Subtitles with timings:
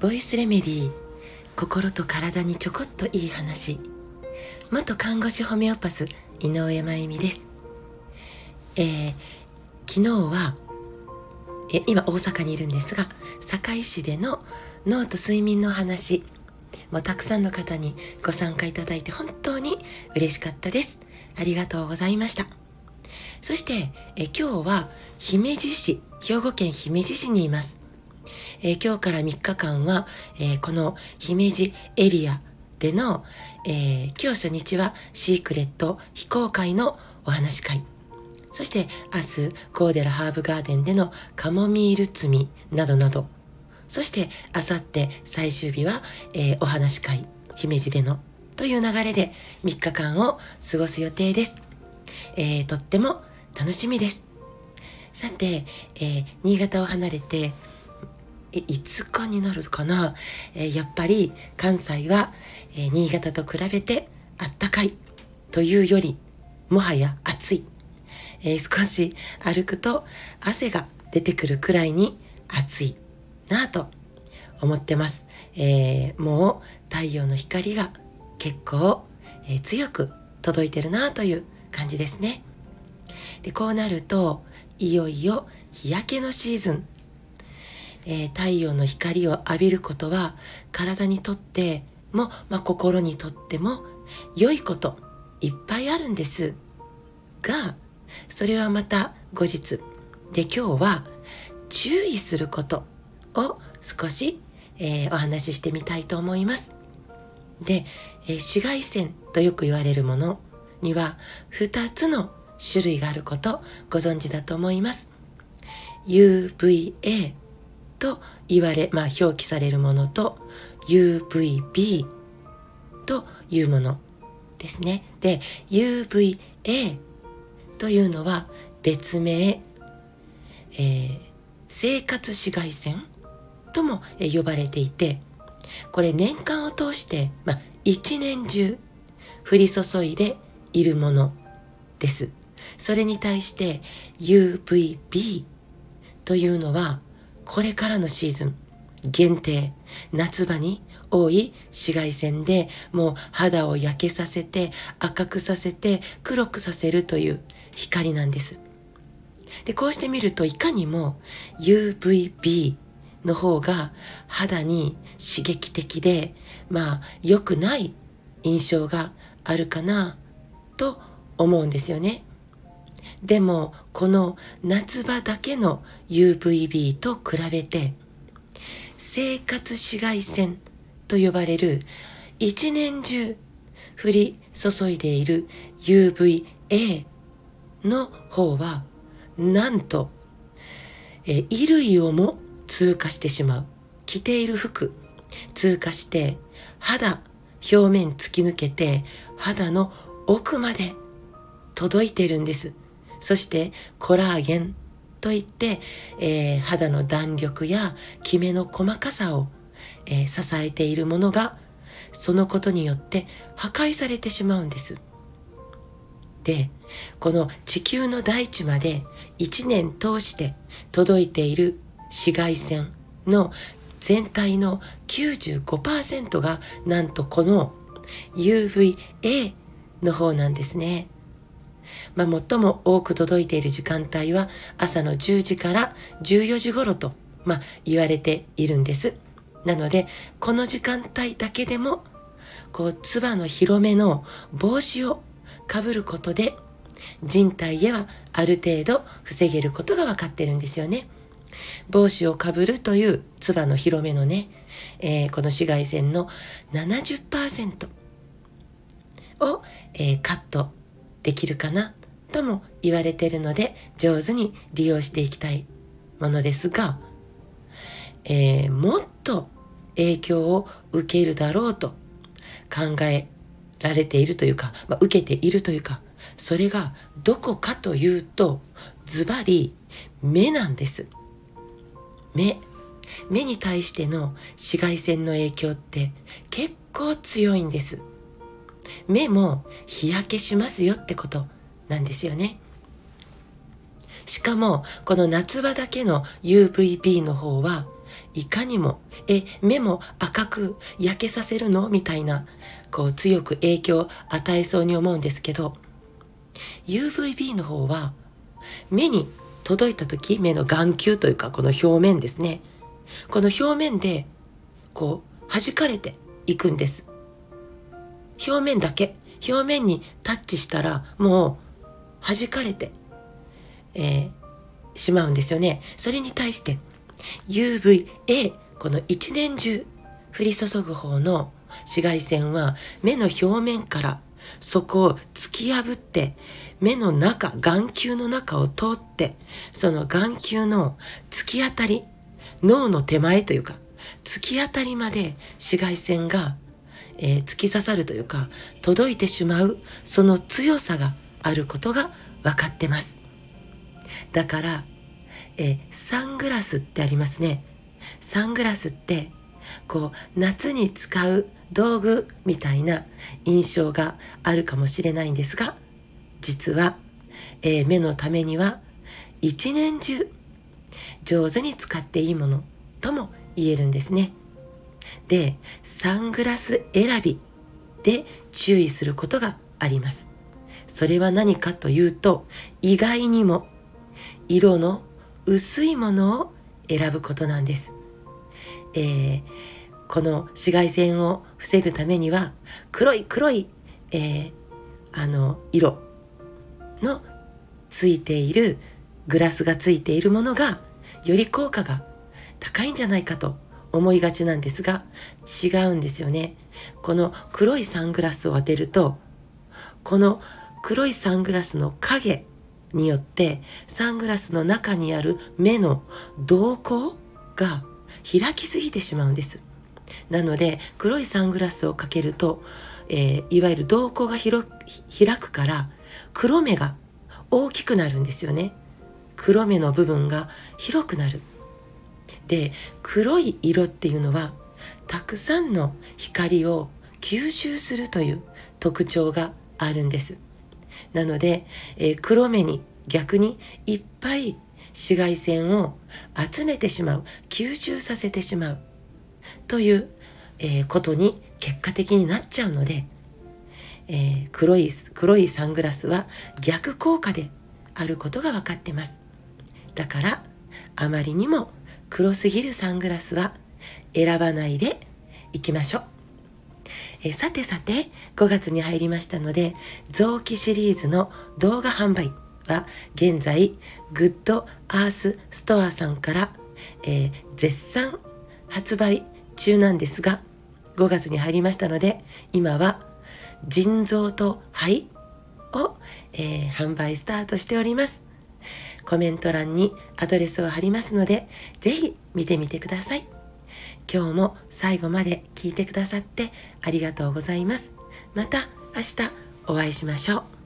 [0.00, 0.92] ボイスレメディー
[1.56, 3.80] 心と体にちょこっといい話。
[4.70, 6.04] 元看護師ホメオパス
[6.38, 7.48] 井上真由美です、
[8.76, 9.14] えー、
[9.88, 10.54] 昨日は
[11.72, 13.08] え今大阪にいるんですが
[13.40, 14.38] 堺市での
[14.86, 16.24] 脳と睡眠の話。
[16.92, 19.76] もうたくさんの方にご参加いただいて本当に
[20.14, 21.00] 嬉しかったです。
[21.36, 22.67] ありがとうございました。
[23.40, 24.88] そしてえ今日は
[25.18, 27.78] 姫路市兵庫県姫路市にいます
[28.62, 30.06] え、今日から3日間は、
[30.38, 32.40] え、この姫路エリア
[32.78, 33.24] での、
[33.66, 37.82] え、今日初日はシークレット非公開のお話し会。
[38.52, 43.26] そして明日、コーデラハーブガーデンでのカモミール摘みなどなど。
[43.86, 46.02] そして明後日最終日は、
[46.34, 48.18] えー、お話し会、姫路での
[48.56, 49.32] という流れで
[49.64, 50.38] 3日間を
[50.70, 51.67] 過ごす予定です。
[52.36, 53.22] えー、とっても
[53.58, 54.24] 楽しみです。
[55.12, 55.64] さて、
[55.96, 57.52] えー、新潟を離れて
[58.52, 60.14] 5日になるかな、
[60.54, 62.32] えー、やっぱり関西は、
[62.76, 64.94] えー、新潟と比べてあったかい
[65.50, 66.16] というより
[66.68, 67.64] もはや暑い、
[68.42, 70.04] えー、少し歩くと
[70.40, 72.96] 汗が出てくるくらいに暑い
[73.48, 73.88] なぁと
[74.60, 77.90] 思ってます、え、もう太陽の光が
[78.38, 79.04] 結構、
[79.48, 80.10] え、強く
[80.42, 82.42] 届いてるなという感じですね。
[83.42, 84.44] でこうなると
[84.78, 86.86] いよいよ日焼けのシーズン。
[88.06, 90.34] えー、太陽の光を浴びることは
[90.72, 93.84] 体にとっても、まあ、心にとっても
[94.34, 94.96] 良いこと
[95.40, 96.54] いっぱいあるんです。
[97.42, 97.76] が
[98.28, 99.78] それはまた後日
[100.32, 101.04] で今日は
[101.68, 102.84] 注意すること
[103.34, 104.40] を少し、
[104.78, 106.72] えー、お話ししてみたいと思います。
[107.60, 107.84] で、
[108.24, 110.40] えー、紫外線とよく言われるもの。
[110.82, 111.18] には
[111.52, 112.30] 2つの
[112.72, 115.08] 種類があることご存知だと思います
[116.06, 117.34] UVA
[117.98, 120.38] と言われ、まあ、表記されるものと
[120.88, 122.06] UVB
[123.06, 123.98] というもの
[124.58, 125.04] ですね。
[125.20, 125.40] で、
[125.70, 126.98] UVA
[127.78, 128.46] というのは
[128.82, 129.60] 別名、
[130.72, 131.18] えー、
[131.68, 133.04] 生活紫外線
[133.72, 135.20] とも呼ばれていて、
[135.92, 138.78] これ年間を通して、まあ、一年中
[139.50, 140.36] 降り注いで
[140.72, 141.32] いるもの
[141.98, 142.30] です。
[142.76, 143.82] それに対して
[144.20, 145.44] UVB
[146.24, 147.00] というのは
[147.44, 148.54] これからのシーズン
[149.04, 149.72] 限定
[150.12, 157.40] 夏場に多い紫外線でもう肌を焼けさせて赤くさせて黒くさせるという
[157.74, 158.58] 光なんです。
[159.64, 161.18] でこうしてみるといかにも
[161.60, 162.76] UVB
[163.24, 163.92] の方が
[164.26, 166.34] 肌に刺激的で
[166.70, 167.94] まあ良くない
[168.42, 169.12] 印象が
[169.44, 170.18] あるかな
[170.78, 170.98] と
[171.36, 172.24] 思うんですよね。
[173.22, 177.92] でもこの夏場だけの UVB と比べて
[178.96, 180.58] 生活紫外線
[181.08, 181.80] と呼ばれる
[182.38, 183.36] 一年中
[184.02, 185.48] 降り注いでいる
[185.80, 187.04] UVA
[187.84, 188.84] の方は
[189.36, 190.10] なんと
[191.24, 193.66] え衣類をも通過してしまう
[194.06, 194.92] 着ている服
[195.54, 196.38] 通過して
[196.78, 197.20] 肌
[197.60, 199.04] 表面突き抜けて
[199.36, 199.92] 肌の
[200.28, 200.94] 奥まで
[201.74, 202.74] 届いてるんです。
[203.20, 204.74] そしてコラーゲン
[205.22, 205.80] といって、
[206.20, 209.48] えー、肌の弾力やキメの細かさを、
[210.06, 211.56] えー、支えているものが
[212.12, 214.96] そのことによって破壊されてしまうんです。
[216.44, 216.70] で
[217.18, 219.04] この地球の大地まで
[219.38, 220.54] 一年通して
[220.92, 221.80] 届いている
[222.10, 222.92] 紫外線
[223.26, 223.50] の
[224.00, 227.72] 全体の95%がなんとこの
[228.36, 229.54] UVA
[230.02, 231.08] の方なんですね。
[232.14, 237.12] まあ、最も多く届いている時間帯は朝の10時から14時頃と、
[237.44, 239.14] まあ、言われているんです。
[239.64, 240.06] なので、
[240.38, 242.04] この時間帯だけでも、
[242.72, 245.22] こう、唾の広めの帽子を
[245.66, 246.54] かぶることで、
[247.22, 251.08] 人体へはある程度防げることが分かってるんですよね。
[251.90, 254.48] 帽子をかぶるという唾の広めのね、
[255.00, 256.28] えー、この紫外線の
[256.72, 257.88] 70%
[259.40, 259.62] を、
[259.94, 260.72] えー、カット
[261.22, 261.94] できるかな
[262.32, 265.66] とも言われてるので上手に利用していきたい
[266.20, 266.98] ものですが、
[268.24, 269.48] えー、もっと
[269.96, 271.90] 影響を受けるだろうと
[272.70, 273.28] 考え
[273.80, 276.00] られているというか、まあ、受けているというか
[276.36, 278.60] それがどこかというと
[279.06, 279.74] ズバリ
[280.22, 281.06] 目なんです。
[282.34, 282.58] 目
[283.30, 286.12] 目に対しての紫外線の影響って
[286.50, 288.00] 結構強いんです。
[289.08, 291.46] 目も日焼けしますよってこと
[291.88, 292.60] なんですよね。
[294.26, 297.86] しかもこの夏場だけの UVB の方は
[298.34, 302.46] いかにもえ目も赤く焼けさせるのみたいな
[302.90, 305.76] こう強く影響を与えそうに思うんですけど
[306.86, 308.12] UVB の方は
[308.90, 309.30] 目に
[309.64, 312.60] 届いた時目の眼球というかこの表面ですね。
[313.30, 314.26] この表面で
[314.92, 316.14] こう弾かれて
[316.46, 317.04] いくんです。
[318.46, 319.14] 表面だけ
[319.46, 321.58] 表面にタッチしたらも
[322.22, 322.90] う弾かれて、
[323.94, 324.30] えー、
[324.94, 325.80] しまうんですよね。
[325.96, 326.78] それに対して
[327.48, 329.86] UVA この一年中
[330.38, 334.20] 降り注ぐ方の紫外線は目の表面から
[334.60, 336.36] そこを突き破って
[336.80, 339.36] 目の中眼球の中を通って
[339.72, 340.96] その眼球の
[341.30, 342.04] 突き当たり
[342.62, 343.74] 脳の手前というか
[344.24, 346.56] 突き当たりまで紫外線が、
[347.18, 348.48] えー、突き刺さるというか
[348.82, 352.10] 届いてしまうその強さがあることが
[352.42, 353.18] 分かってます
[354.32, 354.84] だから
[355.58, 357.64] えー、サングラスってありますね。
[358.20, 359.32] サングラスって
[359.88, 363.04] こう夏に使う道具みたいな
[363.44, 365.74] 印象があるかもしれないんですが
[366.40, 366.96] 実は、
[367.60, 368.78] えー、目のためには
[369.42, 370.30] 一年中
[371.24, 372.62] 上手に使っていいもの
[373.00, 374.32] とも言えるんですね。
[375.28, 377.38] でサングラス選び
[378.02, 380.26] で注意することがあります。
[380.86, 382.46] それは何かというと
[382.82, 383.66] 意外にも
[384.48, 385.02] 色の
[385.46, 386.52] 薄いものを
[386.88, 387.92] 選ぶことなんです。
[388.94, 389.42] えー、
[390.08, 392.52] この紫外線を防ぐためには
[392.90, 393.68] 黒い黒い、
[394.10, 394.52] えー、
[395.12, 395.98] あの色
[397.02, 397.22] の
[397.90, 398.78] ついている
[399.28, 400.80] グラスがついているものが
[401.24, 402.04] より効果が
[402.60, 403.56] 高いんじゃないかと
[403.92, 405.04] 思いがちなんですが
[405.62, 406.56] 違うんですよね。
[407.02, 409.18] この黒いサングラスを当てると
[410.04, 410.40] この
[410.82, 412.44] 黒いサングラスの影
[412.92, 416.02] によってサングラスの中にある目の
[416.46, 417.16] 瞳孔
[417.56, 417.84] が
[418.30, 419.60] 開きすぎてしまうんです。
[420.30, 422.62] なので黒いサングラスをかけると、
[423.08, 425.90] えー、いわゆる瞳孔が開くから
[426.32, 426.94] 黒目が
[427.50, 428.72] 大きくなるんですよね。
[429.36, 430.48] 黒目の部分が
[430.78, 431.40] 広くなる。
[432.46, 432.72] で
[433.02, 434.52] 黒い色っていうのは
[435.06, 436.88] たくさんの光を
[437.20, 438.42] 吸収するという
[438.80, 440.36] 特徴があるんです。
[441.12, 441.66] なので、
[441.96, 444.56] えー、黒目に逆にいっぱい
[444.88, 445.96] 紫外線を
[446.36, 448.78] 集めてしまう吸収させてしまう
[449.66, 450.08] という、
[450.58, 453.06] えー、ことに結果的になっちゃうので、
[454.08, 456.26] えー、黒い黒いサングラスは
[456.60, 457.50] 逆効果で
[457.94, 459.20] あることが分かってます
[459.94, 460.42] だから
[460.96, 461.70] あまりにも
[462.10, 463.54] 黒すぎるサングラスは
[464.14, 465.00] 選ばないで
[465.52, 466.02] いきましょう。
[467.22, 469.74] えさてさて5月に入りましたので
[470.10, 472.32] 臓器シリーズの動画販売
[472.66, 473.74] は現在
[474.12, 476.50] グッドアースストアさんから、
[477.02, 478.18] えー、絶賛
[478.68, 479.24] 発売
[479.56, 480.40] 中なんですが
[480.96, 483.00] 5月に入りましたので今は
[483.66, 485.08] 腎臓と肺
[485.72, 485.96] を、
[486.32, 488.27] えー、販売スタートしております。
[489.08, 491.48] コメント欄にアドレスを貼りますので
[491.80, 493.26] ぜひ見てみてください。
[494.12, 496.52] 今日も最後まで聞いてくださって
[496.82, 497.92] ありがとうございます。
[498.34, 499.30] また明日
[499.66, 500.57] お会いしましょう。